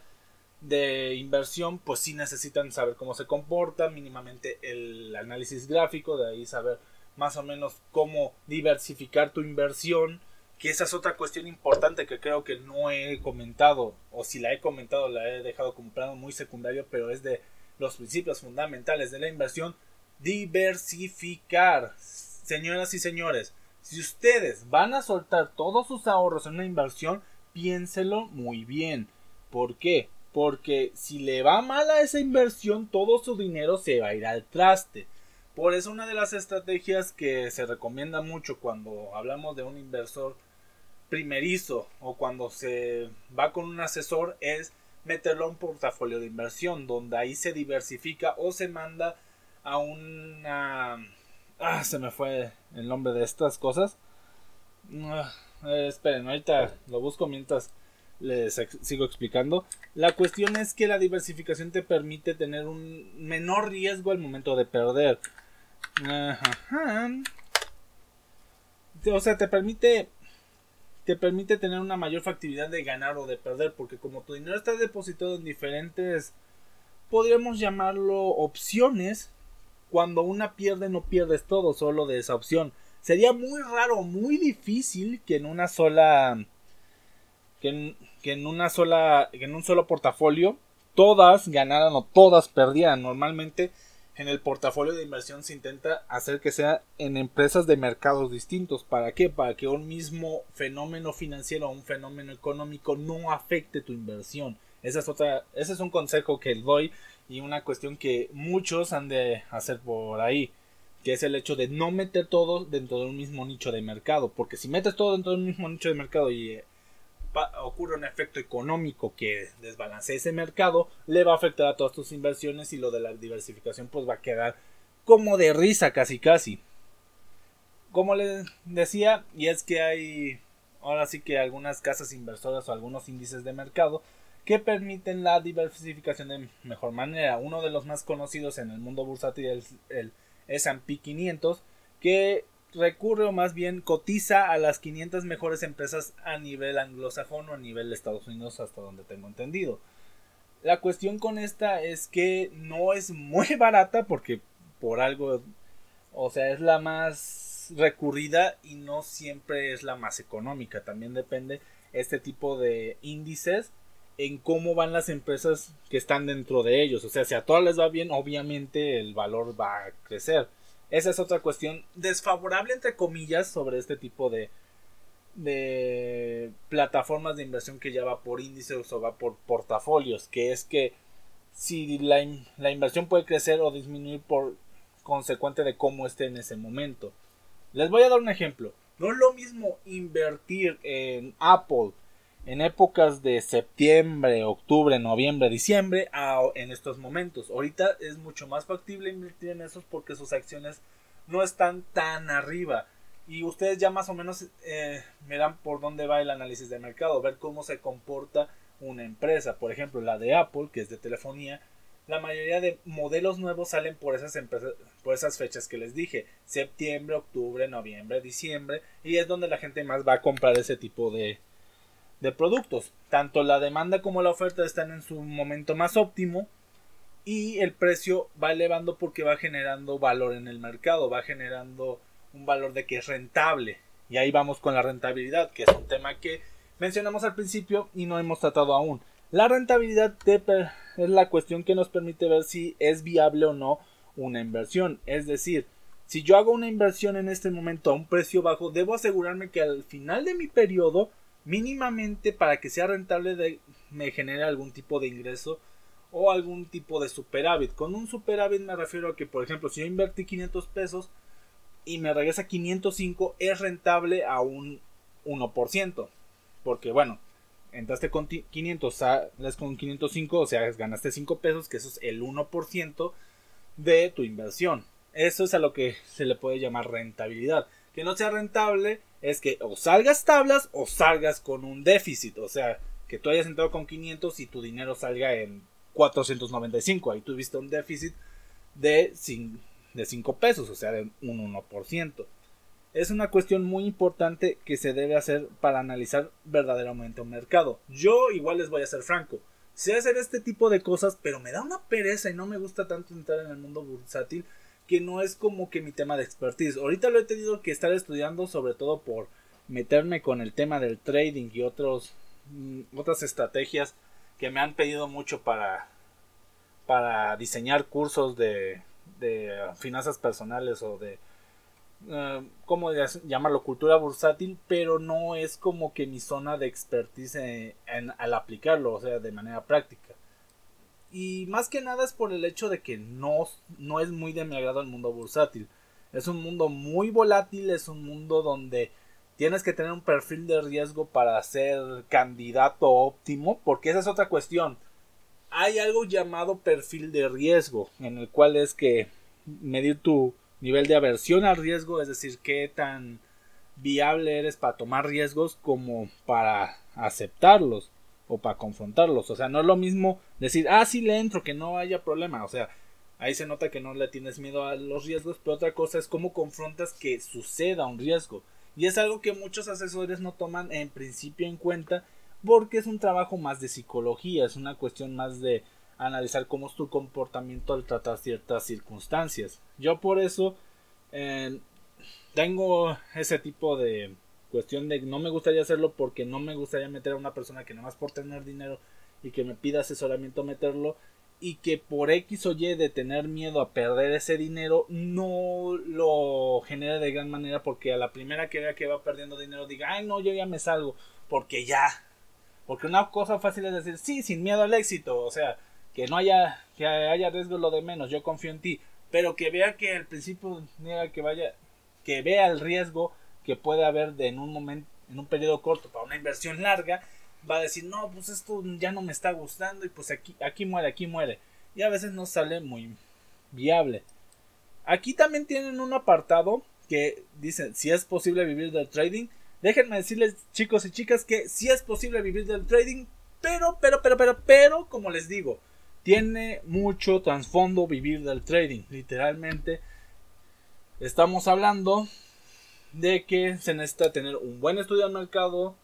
[0.62, 6.46] de inversión, pues sí necesitan saber cómo se comporta, mínimamente el análisis gráfico, de ahí
[6.46, 6.80] saber
[7.16, 10.20] más o menos cómo diversificar tu inversión,
[10.60, 14.54] que esa es otra cuestión importante que creo que no he comentado, o si la
[14.54, 17.42] he comentado la he dejado como plano muy secundario, pero es de
[17.80, 19.76] los principios fundamentales de la inversión,
[20.20, 21.94] diversificar.
[21.98, 28.28] Señoras y señores, si ustedes van a soltar todos sus ahorros en una inversión, piénselo
[28.28, 29.08] muy bien.
[29.50, 30.10] ¿Por qué?
[30.32, 34.26] Porque si le va mal a esa inversión, todo su dinero se va a ir
[34.26, 35.08] al traste.
[35.56, 40.36] Por eso una de las estrategias que se recomienda mucho cuando hablamos de un inversor
[41.10, 44.74] primerizo o cuando se va con un asesor es
[45.06, 49.16] meterlo a un portafolio de inversión donde ahí se diversifica o se manda
[49.64, 50.98] a una
[51.60, 53.98] ah se me fue el nombre de estas cosas.
[55.04, 55.32] Ah,
[55.66, 57.70] eh, esperen ahorita lo busco mientras
[58.20, 59.66] les sigo explicando.
[59.94, 64.66] La cuestión es que la diversificación te permite tener un menor riesgo al momento de
[64.66, 65.20] perder
[69.06, 70.10] o sea te permite
[71.06, 74.56] te permite tener una mayor factibilidad de ganar o de perder, porque como tu dinero
[74.56, 76.34] está depositado en diferentes,
[77.10, 79.30] podríamos llamarlo opciones,
[79.90, 82.72] cuando una pierde no pierdes todo, solo de esa opción.
[83.02, 86.46] Sería muy raro, muy difícil que en una sola,
[87.60, 90.58] que en, que en una sola, que en un solo portafolio
[90.96, 93.02] todas ganaran o todas perdieran.
[93.02, 93.72] Normalmente
[94.16, 98.84] en el portafolio de inversión se intenta hacer que sea en empresas de mercados distintos.
[98.84, 99.30] ¿Para qué?
[99.30, 104.58] Para que un mismo fenómeno financiero o un fenómeno económico no afecte tu inversión.
[104.84, 106.92] Esa es otra, ese es un consejo que doy
[107.30, 110.52] y una cuestión que muchos han de hacer por ahí,
[111.04, 114.30] que es el hecho de no meter todo dentro de un mismo nicho de mercado,
[114.30, 116.62] porque si metes todo dentro de un mismo nicho de mercado y
[117.64, 122.12] ocurre un efecto económico que desbalancee ese mercado, le va a afectar a todas tus
[122.12, 124.56] inversiones y lo de la diversificación pues va a quedar
[125.06, 126.60] como de risa casi casi.
[127.92, 130.40] Como les decía, y es que hay
[130.82, 134.02] ahora sí que algunas casas inversoras o algunos índices de mercado
[134.46, 137.38] que permiten la diversificación de mejor manera.
[137.38, 140.12] Uno de los más conocidos en el mundo bursátil es el
[140.48, 141.62] S&P 500
[142.02, 147.54] que recurre o más bien cotiza a las 500 mejores empresas a nivel anglosajón o
[147.54, 149.80] a nivel de Estados Unidos hasta donde tengo entendido.
[150.64, 154.42] La cuestión con esta es que no es muy barata porque
[154.80, 155.42] por algo,
[156.14, 160.84] o sea, es la más recurrida y no siempre es la más económica.
[160.84, 163.72] También depende este tipo de índices
[164.18, 167.04] en cómo van las empresas que están dentro de ellos.
[167.04, 170.48] O sea, si a todas les va bien, obviamente el valor va a crecer.
[170.94, 174.52] Esa es otra cuestión desfavorable, entre comillas, sobre este tipo de,
[175.34, 180.64] de plataformas de inversión que ya va por índices o va por portafolios, que es
[180.64, 180.94] que
[181.52, 182.24] si la,
[182.58, 184.54] la inversión puede crecer o disminuir por
[185.02, 187.12] consecuente de cómo esté en ese momento.
[187.72, 188.72] Les voy a dar un ejemplo.
[189.00, 191.94] No es lo mismo invertir en Apple
[192.46, 196.10] en épocas de septiembre, octubre, noviembre, diciembre,
[196.56, 197.50] en estos momentos.
[197.50, 200.82] Ahorita es mucho más factible invertir en esos porque sus acciones
[201.28, 202.88] no están tan arriba.
[203.28, 207.22] Y ustedes ya más o menos eh, verán por dónde va el análisis de mercado,
[207.22, 208.50] ver cómo se comporta
[208.82, 209.58] una empresa.
[209.58, 211.62] Por ejemplo, la de Apple, que es de telefonía,
[212.08, 214.74] la mayoría de modelos nuevos salen por esas empresas,
[215.06, 219.86] por esas fechas que les dije, septiembre, octubre, noviembre, diciembre, y es donde la gente
[219.86, 221.40] más va a comprar ese tipo de,
[222.24, 222.92] de productos.
[223.10, 226.48] Tanto la demanda como la oferta están en su momento más óptimo
[227.26, 232.00] y el precio va elevando porque va generando valor en el mercado, va generando
[232.34, 233.78] un valor de que es rentable.
[234.10, 236.42] Y ahí vamos con la rentabilidad, que es un tema que
[236.80, 239.02] mencionamos al principio y no hemos tratado aún.
[239.32, 243.80] La rentabilidad es la cuestión que nos permite ver si es viable o no
[244.16, 245.00] una inversión.
[245.06, 245.66] Es decir,
[246.06, 249.62] si yo hago una inversión en este momento a un precio bajo, debo asegurarme que
[249.62, 251.10] al final de mi periodo,
[251.46, 253.60] mínimamente para que sea rentable,
[253.92, 255.60] me genere algún tipo de ingreso
[256.12, 257.74] o algún tipo de superávit.
[257.74, 261.10] Con un superávit me refiero a que, por ejemplo, si yo invertí 500 pesos
[261.86, 264.80] y me regresa 505, es rentable a un
[265.26, 266.08] 1%.
[266.64, 267.20] Porque, bueno,
[267.72, 272.22] entraste con 500, sales con 505, o sea, ganaste 5 pesos, que eso es el
[272.22, 273.12] 1%
[273.78, 274.86] de tu inversión.
[275.14, 277.68] Eso es a lo que se le puede llamar rentabilidad.
[277.94, 282.38] Que no sea rentable es que o salgas tablas o salgas con un déficit.
[282.38, 287.12] O sea, que tú hayas entrado con 500 y tu dinero salga en 495.
[287.12, 288.14] Ahí tuviste un déficit
[288.76, 289.58] de 5,
[289.94, 292.26] de 5 pesos, o sea, de un 1%.
[292.94, 297.80] Es una cuestión muy importante que se debe hacer para analizar verdaderamente un mercado.
[297.88, 299.40] Yo igual les voy a ser franco.
[299.74, 302.88] Sé hacer este tipo de cosas, pero me da una pereza y no me gusta
[302.88, 304.44] tanto entrar en el mundo bursátil
[304.94, 306.78] que no es como que mi tema de expertise.
[306.78, 309.28] Ahorita lo he tenido que estar estudiando sobre todo por
[309.68, 312.14] meterme con el tema del trading y otros
[312.52, 313.96] mm, otras estrategias
[314.38, 315.88] que me han pedido mucho para
[316.86, 318.84] para diseñar cursos de,
[319.78, 321.18] finanzas personales o de
[322.08, 322.92] uh, ¿cómo
[323.24, 323.64] llamarlo?
[323.64, 329.02] cultura bursátil, pero no es como que mi zona de expertise en, al aplicarlo, o
[329.02, 330.13] sea, de manera práctica.
[331.14, 333.48] Y más que nada es por el hecho de que no,
[333.78, 335.68] no es muy de mi agrado el mundo bursátil.
[336.12, 338.92] Es un mundo muy volátil, es un mundo donde
[339.36, 344.28] tienes que tener un perfil de riesgo para ser candidato óptimo, porque esa es otra
[344.28, 344.76] cuestión.
[345.52, 349.08] Hay algo llamado perfil de riesgo, en el cual es que
[349.46, 353.20] medir tu nivel de aversión al riesgo, es decir, qué tan
[353.76, 357.92] viable eres para tomar riesgos como para aceptarlos
[358.38, 359.30] para confrontarlos.
[359.30, 362.44] O sea, no es lo mismo decir, ah, sí le entro, que no haya problema.
[362.44, 362.70] O sea,
[363.20, 366.08] ahí se nota que no le tienes miedo a los riesgos, pero otra cosa es
[366.08, 368.44] cómo confrontas que suceda un riesgo.
[368.76, 372.06] Y es algo que muchos asesores no toman en principio en cuenta
[372.46, 375.64] porque es un trabajo más de psicología, es una cuestión más de
[375.98, 379.62] analizar cómo es tu comportamiento al tratar ciertas circunstancias.
[379.78, 380.56] Yo por eso
[381.12, 381.60] eh,
[382.34, 384.16] tengo ese tipo de
[384.54, 387.74] cuestión de no me gustaría hacerlo porque no me gustaría meter a una persona que
[387.74, 388.80] nada más por tener dinero
[389.24, 390.96] y que me pida asesoramiento meterlo
[391.40, 396.62] y que por X o Y de tener miedo a perder ese dinero no lo
[396.68, 399.92] genere de gran manera porque a la primera que vea que va perdiendo dinero diga
[399.92, 400.96] ay no yo ya me salgo
[401.30, 401.88] porque ya.
[402.68, 405.58] Porque una cosa fácil es decir sí sin miedo al éxito o sea
[405.96, 409.50] que no haya que haya riesgo lo de menos yo confío en ti pero que
[409.50, 411.56] vea que al principio niega que vaya
[412.04, 413.14] que vea el riesgo
[413.46, 417.02] que puede haber de en un momento, en un periodo corto para una inversión larga,
[417.50, 420.66] va a decir, no, pues esto ya no me está gustando y pues aquí, aquí
[420.66, 421.40] muere, aquí muere.
[421.76, 422.96] Y a veces no sale muy
[423.52, 424.04] viable.
[424.86, 429.28] Aquí también tienen un apartado que dice si es posible vivir del trading.
[429.62, 433.06] Déjenme decirles, chicos y chicas, que si es posible vivir del trading,
[433.42, 435.60] pero, pero, pero, pero, pero, como les digo,
[436.04, 438.84] tiene mucho trasfondo vivir del trading.
[438.90, 439.80] Literalmente,
[441.00, 442.08] estamos hablando
[442.94, 445.76] de que se necesita tener un buen estudio del mercado,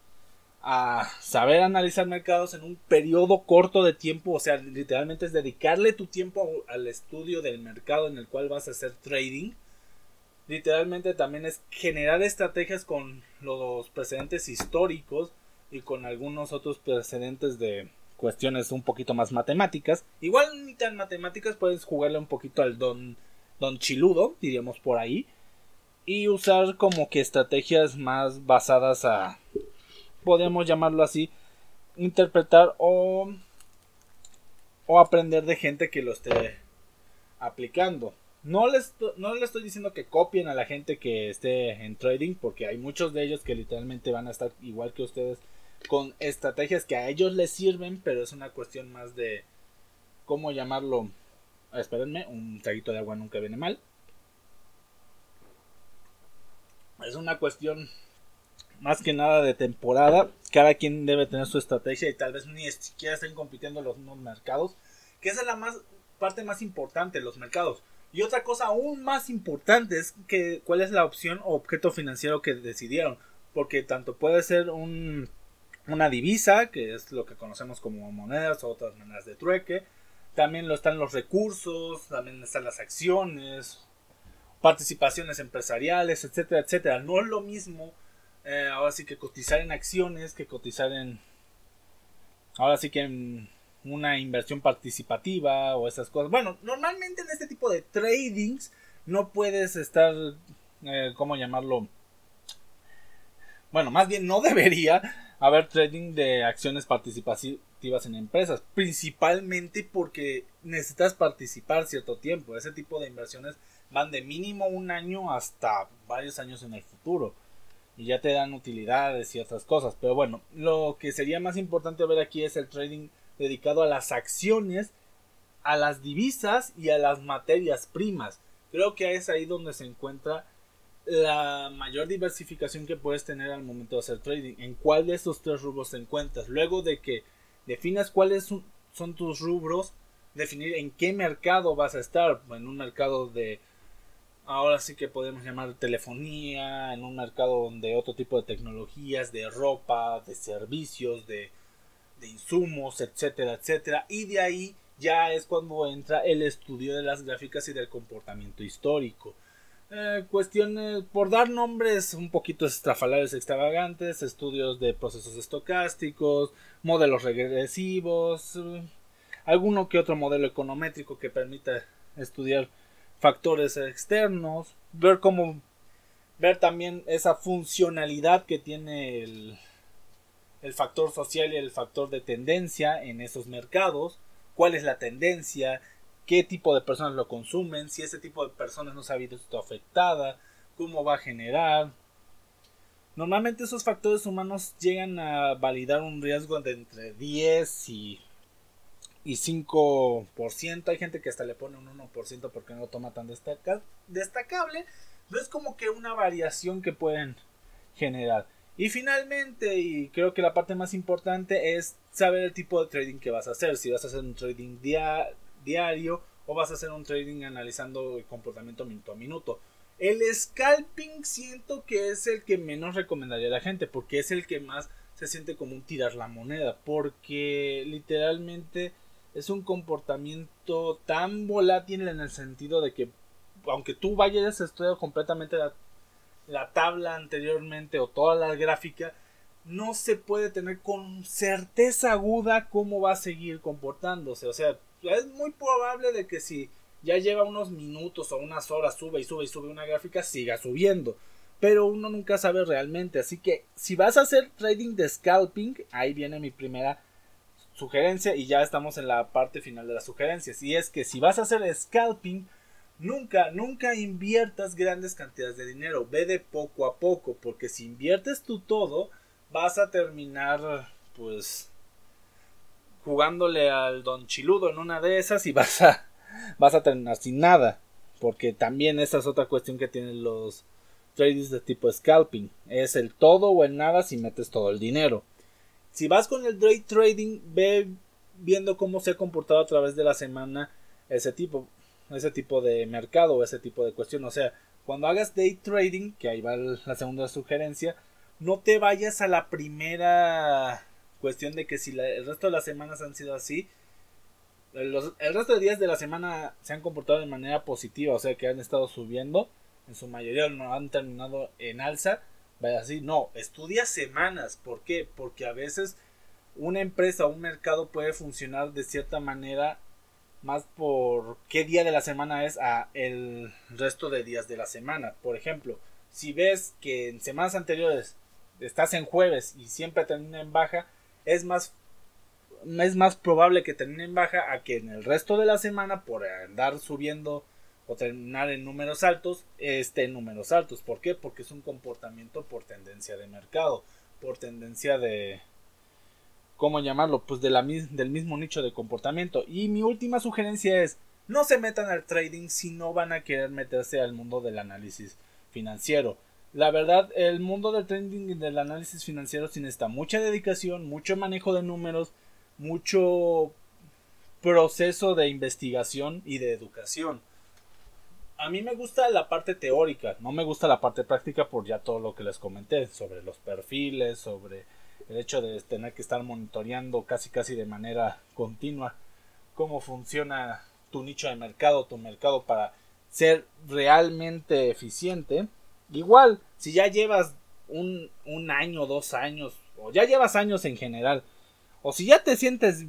[0.62, 5.94] a saber analizar mercados en un periodo corto de tiempo, o sea, literalmente es dedicarle
[5.94, 9.52] tu tiempo al estudio del mercado en el cual vas a hacer trading.
[10.48, 15.32] Literalmente también es generar estrategias con los precedentes históricos
[15.72, 20.04] y con algunos otros precedentes de cuestiones un poquito más matemáticas.
[20.20, 23.16] Igual ni tan matemáticas, puedes jugarle un poquito al don,
[23.60, 25.26] don chiludo, diríamos por ahí
[26.10, 29.38] y usar como que estrategias más basadas a,
[30.24, 31.30] podemos llamarlo así,
[31.98, 33.32] interpretar o,
[34.88, 36.58] o aprender de gente que lo esté
[37.38, 38.16] aplicando.
[38.42, 42.34] No les, no les estoy diciendo que copien a la gente que esté en trading,
[42.34, 45.38] porque hay muchos de ellos que literalmente van a estar igual que ustedes
[45.90, 49.44] con estrategias que a ellos les sirven, pero es una cuestión más de
[50.26, 51.12] cómo llamarlo.
[51.72, 53.78] Espérenme, un traguito de agua nunca viene mal.
[57.10, 57.90] Es una cuestión
[58.82, 60.30] más que nada de temporada.
[60.52, 64.20] Cada quien debe tener su estrategia y tal vez ni siquiera estén compitiendo los mismos
[64.20, 64.76] mercados.
[65.22, 65.78] Que esa es la más,
[66.18, 67.84] parte más importante, los mercados.
[68.12, 72.42] Y otra cosa aún más importante es que cuál es la opción o objeto financiero
[72.42, 73.18] que decidieron.
[73.54, 75.30] Porque tanto puede ser un,
[75.88, 79.84] una divisa, que es lo que conocemos como monedas o otras maneras de trueque.
[80.36, 83.80] también lo están los recursos, también están las acciones,
[84.62, 87.00] participaciones empresariales, etcétera, etcétera.
[87.00, 87.94] No es lo mismo
[88.46, 91.20] eh, ahora sí que cotizar en acciones que cotizar en
[92.58, 93.50] ahora sí que en
[93.84, 96.32] una inversión participativa o esas cosas.
[96.32, 98.72] Bueno, normalmente en este tipo de tradings
[99.06, 100.14] no puedes estar,
[100.84, 101.88] eh, ¿cómo llamarlo?
[103.72, 105.02] Bueno, más bien no debería
[105.40, 112.58] haber trading de acciones participativas en empresas, principalmente porque necesitas participar cierto tiempo.
[112.58, 113.56] Ese tipo de inversiones
[113.92, 117.34] van de mínimo un año hasta varios años en el futuro
[117.98, 119.98] y ya te dan utilidades y otras cosas.
[120.00, 124.12] Pero bueno, lo que sería más importante ver aquí es el trading dedicado a las
[124.12, 124.92] acciones,
[125.64, 128.40] a las divisas y a las materias primas.
[128.72, 130.46] Creo que es ahí donde se encuentra
[131.06, 134.56] la mayor diversificación que puedes tener al momento de hacer trading.
[134.60, 136.48] En cuál de estos tres rubros te encuentras.
[136.48, 137.24] Luego de que
[137.66, 138.48] definas cuáles
[138.94, 139.94] son tus rubros,
[140.36, 142.42] definir en qué mercado vas a estar.
[142.52, 143.60] En un mercado de,
[144.50, 149.50] ahora sí que podemos llamar telefonía, en un mercado donde otro tipo de tecnologías, de
[149.50, 151.52] ropa, de servicios, de
[152.20, 154.06] de insumos, etcétera, etcétera.
[154.10, 158.64] Y de ahí ya es cuando entra el estudio de las gráficas y del comportamiento
[158.64, 159.34] histórico.
[159.92, 166.52] Eh, cuestiones, por dar nombres un poquito estrafalarios extravagantes, estudios de procesos estocásticos,
[166.84, 168.84] modelos regresivos, eh,
[169.46, 171.84] alguno que otro modelo econométrico que permita
[172.18, 172.70] estudiar
[173.20, 175.62] factores externos, ver cómo
[176.38, 179.60] ver también esa funcionalidad que tiene el,
[180.62, 184.20] el factor social y el factor de tendencia en esos mercados,
[184.56, 185.82] cuál es la tendencia,
[186.26, 189.60] qué tipo de personas lo consumen, si ese tipo de personas no se ha visto
[189.60, 190.40] afectada,
[190.78, 191.92] cómo va a generar.
[193.16, 198.22] Normalmente esos factores humanos llegan a validar un riesgo de entre 10 y,
[199.24, 200.88] y 5%.
[200.88, 204.86] Hay gente que hasta le pone un 1% porque no lo toma tan destacable.
[205.30, 207.36] No es como que una variación que pueden
[207.96, 208.48] generar.
[208.78, 213.20] Y finalmente, y creo que la parte más importante es saber el tipo de trading
[213.20, 213.76] que vas a hacer.
[213.78, 214.80] Si vas a hacer un trading
[215.64, 219.60] diario o vas a hacer un trading analizando el comportamiento minuto a minuto.
[220.00, 224.48] El scalping siento que es el que menos recomendaría a la gente porque es el
[224.48, 228.94] que más se siente como un tirar la moneda porque literalmente
[229.40, 233.10] es un comportamiento tan volátil en el sentido de que
[233.66, 235.74] aunque tú vayas a estudiar completamente la
[236.50, 239.14] la tabla anteriormente o toda la gráfica,
[239.66, 244.48] no se puede tener con certeza aguda cómo va a seguir comportándose.
[244.48, 246.70] O sea, es muy probable de que si
[247.04, 250.58] ya lleva unos minutos o unas horas sube y sube y sube una gráfica, siga
[250.58, 251.16] subiendo.
[251.60, 253.20] Pero uno nunca sabe realmente.
[253.20, 257.04] Así que si vas a hacer trading de scalping, ahí viene mi primera
[257.80, 260.62] sugerencia y ya estamos en la parte final de las sugerencias.
[260.62, 262.48] Y es que si vas a hacer scalping,
[263.00, 266.06] Nunca, nunca inviertas grandes cantidades de dinero.
[266.06, 267.34] Ve de poco a poco.
[267.42, 269.10] Porque si inviertes tú todo,
[269.52, 271.72] vas a terminar, pues,
[273.06, 276.08] jugándole al Don Chiludo en una de esas y vas a,
[276.58, 277.80] vas a terminar sin nada.
[278.20, 280.66] Porque también esa es otra cuestión que tienen los
[281.16, 282.52] traders de tipo scalping.
[282.68, 285.24] Es el todo o el nada si metes todo el dinero.
[285.92, 287.88] Si vas con el day trading, ve
[288.38, 290.72] viendo cómo se ha comportado a través de la semana
[291.10, 291.68] ese tipo
[292.16, 294.24] ese tipo de mercado o ese tipo de cuestión.
[294.26, 294.54] O sea,
[294.86, 297.96] cuando hagas day trading, que ahí va la segunda sugerencia,
[298.40, 300.86] no te vayas a la primera
[301.22, 303.68] cuestión de que si el resto de las semanas han sido así,
[304.74, 304.94] el
[305.34, 308.48] resto de días de la semana se han comportado de manera positiva, o sea que
[308.48, 309.50] han estado subiendo,
[309.88, 312.22] en su mayoría no han terminado en alza,
[312.60, 315.08] vaya así, no, estudia semanas, ¿por qué?
[315.16, 315.96] Porque a veces
[316.56, 319.80] una empresa o un mercado puede funcionar de cierta manera
[320.42, 324.66] más por qué día de la semana es a el resto de días de la
[324.66, 325.16] semana.
[325.22, 325.80] Por ejemplo,
[326.12, 328.16] si ves que en semanas anteriores
[328.60, 330.88] estás en jueves y siempre termina en baja,
[331.26, 331.74] es más
[332.82, 336.04] es más probable que termine en baja a que en el resto de la semana
[336.04, 337.46] por andar subiendo
[337.90, 340.84] o terminar en números altos esté en números altos.
[340.84, 341.16] ¿Por qué?
[341.16, 343.84] Porque es un comportamiento por tendencia de mercado,
[344.22, 345.42] por tendencia de,
[346.56, 347.24] ¿cómo llamarlo?
[347.26, 349.44] Pues de la, del mismo nicho de comportamiento.
[349.48, 353.50] Y mi última sugerencia es, no se metan al trading si no van a querer
[353.50, 355.18] meterse al mundo del análisis
[355.50, 356.16] financiero.
[356.54, 361.18] La verdad, el mundo del trading y del análisis financiero sí necesita mucha dedicación, mucho
[361.18, 362.12] manejo de números,
[362.60, 363.52] mucho
[364.42, 367.22] proceso de investigación y de educación.
[368.40, 371.80] A mí me gusta la parte teórica, no me gusta la parte práctica por ya
[371.80, 374.64] todo lo que les comenté sobre los perfiles, sobre
[375.10, 378.96] el hecho de tener que estar monitoreando casi casi de manera continua
[379.56, 382.74] cómo funciona tu nicho de mercado, tu mercado para
[383.10, 385.50] ser realmente eficiente.
[385.92, 387.36] Igual, si ya llevas
[387.68, 391.24] un, un año, dos años, o ya llevas años en general,
[391.82, 392.86] o si ya te sientes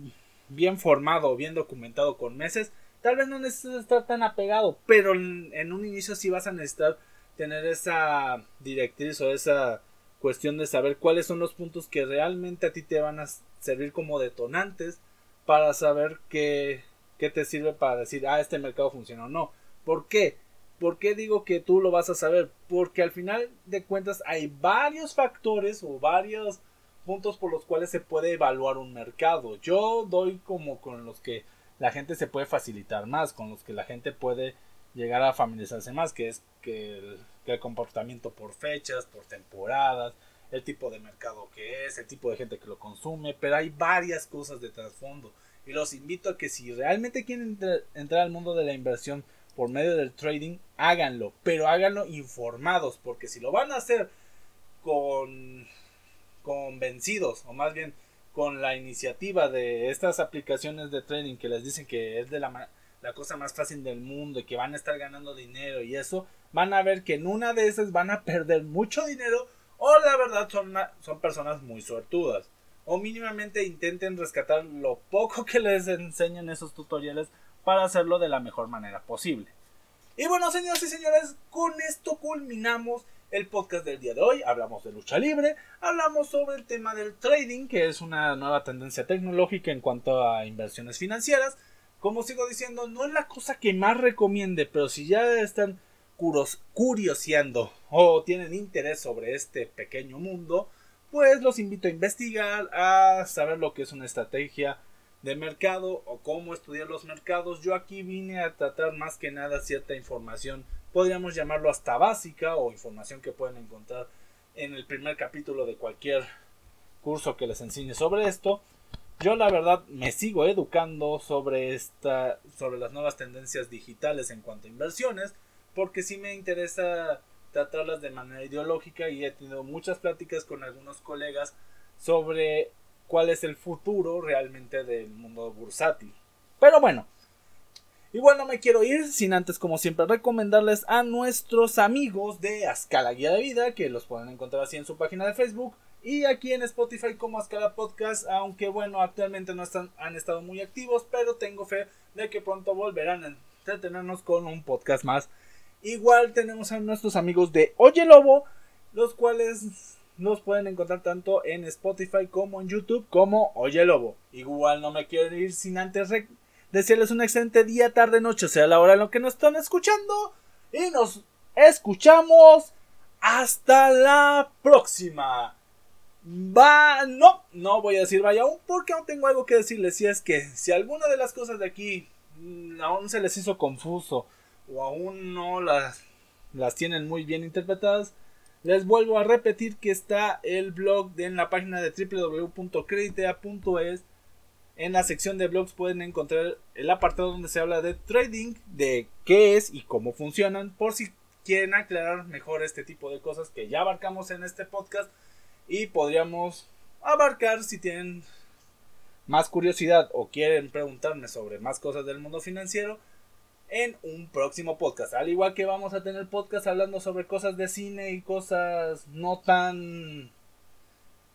[0.49, 2.71] bien formado, bien documentado con meses,
[3.03, 6.99] tal vez no necesitas estar tan apegado, pero en, un inicio sí vas a necesitar
[7.37, 9.83] tener esa directriz o esa
[10.21, 13.27] cuestión de saber cuáles son los puntos que realmente a ti te van a
[13.61, 15.01] servir como detonantes
[15.47, 16.85] para saber qué,
[17.19, 19.53] qué te sirve para decir, ah, este mercado funciona o no.
[19.85, 20.37] ¿Por qué?
[20.79, 22.51] ¿Por qué digo que tú lo vas a saber?
[22.69, 26.61] Porque al final de cuentas hay varios factores o varios
[27.07, 29.57] puntos por los cuales se puede evaluar un mercado.
[29.57, 31.45] Yo doy como con los que
[31.81, 34.55] la gente se puede facilitar más, con los que la gente puede
[34.95, 36.99] llegar a familiarizarse más, que es que
[37.47, 40.12] el, comportamiento por fechas, por temporadas,
[40.53, 43.70] el tipo de mercado que es, el tipo de gente que lo consume, pero hay
[43.70, 45.33] varias cosas de trasfondo.
[45.66, 47.59] Y los invito a que si realmente quieren
[47.95, 49.24] entrar al mundo de la inversión
[49.57, 54.11] por medio del trading, háganlo, pero háganlo informados, porque si lo van a hacer
[54.83, 55.66] con
[56.43, 57.95] convencidos, o más bien
[58.33, 62.68] con la iniciativa de estas aplicaciones de trading que les dicen que es de la,
[63.03, 66.26] la cosa más fácil del mundo y que van a estar ganando dinero y eso,
[66.53, 70.16] van a ver que en una de esas van a perder mucho dinero o la
[70.16, 72.49] verdad son, son personas muy suertudas.
[72.85, 77.28] O mínimamente intenten rescatar lo poco que les enseñan esos tutoriales
[77.64, 79.47] para hacerlo de la mejor manera posible.
[80.16, 84.43] Y bueno, señores y señores, con esto culminamos el podcast del día de hoy.
[84.45, 89.07] Hablamos de lucha libre, hablamos sobre el tema del trading, que es una nueva tendencia
[89.07, 91.57] tecnológica en cuanto a inversiones financieras.
[91.99, 95.78] Como sigo diciendo, no es la cosa que más recomiende, pero si ya están
[96.74, 100.70] curioseando o tienen interés sobre este pequeño mundo,
[101.11, 104.78] pues los invito a investigar, a saber lo que es una estrategia
[105.22, 107.62] de mercado o cómo estudiar los mercados.
[107.62, 112.72] Yo aquí vine a tratar más que nada cierta información podríamos llamarlo hasta básica o
[112.72, 114.09] información que pueden encontrar
[114.55, 116.26] en el primer capítulo de cualquier
[117.03, 118.61] curso que les enseñe sobre esto.
[119.20, 124.66] Yo la verdad me sigo educando sobre esta sobre las nuevas tendencias digitales en cuanto
[124.66, 125.34] a inversiones,
[125.74, 127.20] porque sí me interesa
[127.53, 131.55] tratarlas de manera ideológica y he tenido muchas pláticas con algunos colegas
[131.99, 132.70] sobre
[133.09, 136.14] cuál es el futuro realmente del mundo bursátil.
[136.59, 137.07] Pero bueno,
[138.13, 143.13] Igual no me quiero ir sin antes, como siempre, recomendarles a nuestros amigos de Ascala
[143.13, 146.53] Guía de Vida, que los pueden encontrar así en su página de Facebook y aquí
[146.53, 151.37] en Spotify como Ascala Podcast, aunque bueno, actualmente no están, han estado muy activos, pero
[151.37, 155.29] tengo fe de que pronto volverán a entretenernos con un podcast más.
[155.83, 158.45] Igual tenemos a nuestros amigos de Oye Lobo,
[158.93, 164.17] los cuales los pueden encontrar tanto en Spotify como en YouTube como Oye Lobo.
[164.33, 166.11] Igual no me quiero ir sin antes
[166.73, 170.35] Desearles un excelente día, tarde, noche, sea la hora en lo que nos están escuchando.
[170.73, 171.25] Y nos
[171.57, 172.73] escuchamos
[173.21, 175.57] hasta la próxima.
[176.27, 180.01] Va, no, no voy a decir vaya aún porque aún tengo algo que decirles.
[180.01, 182.09] Y es que si alguna de las cosas de aquí
[182.81, 184.27] aún se les hizo confuso
[184.73, 186.03] o aún no las,
[186.53, 188.14] las tienen muy bien interpretadas,
[188.62, 194.05] les vuelvo a repetir que está el blog en la página de www.creditea.es
[194.81, 199.09] en la sección de blogs pueden encontrar el apartado donde se habla de trading, de
[199.26, 201.12] qué es y cómo funcionan, por si
[201.45, 205.11] quieren aclarar mejor este tipo de cosas que ya abarcamos en este podcast
[205.68, 206.66] y podríamos
[207.03, 208.22] abarcar si tienen
[209.26, 212.99] más curiosidad o quieren preguntarme sobre más cosas del mundo financiero
[213.68, 215.12] en un próximo podcast.
[215.12, 219.41] Al igual que vamos a tener podcast hablando sobre cosas de cine y cosas no
[219.41, 220.31] tan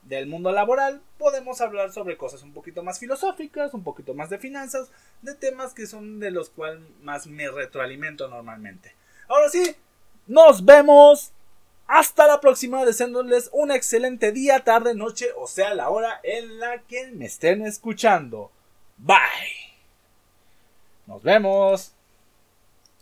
[0.05, 4.37] del mundo laboral, podemos hablar sobre cosas un poquito más filosóficas, un poquito más de
[4.37, 4.89] finanzas,
[5.21, 8.95] de temas que son de los cuales más me retroalimento normalmente.
[9.27, 9.75] Ahora sí,
[10.27, 11.31] nos vemos.
[11.87, 16.79] Hasta la próxima, deseándoles un excelente día, tarde, noche, o sea, la hora en la
[16.79, 18.51] que me estén escuchando.
[18.97, 19.15] Bye.
[21.05, 21.94] Nos vemos.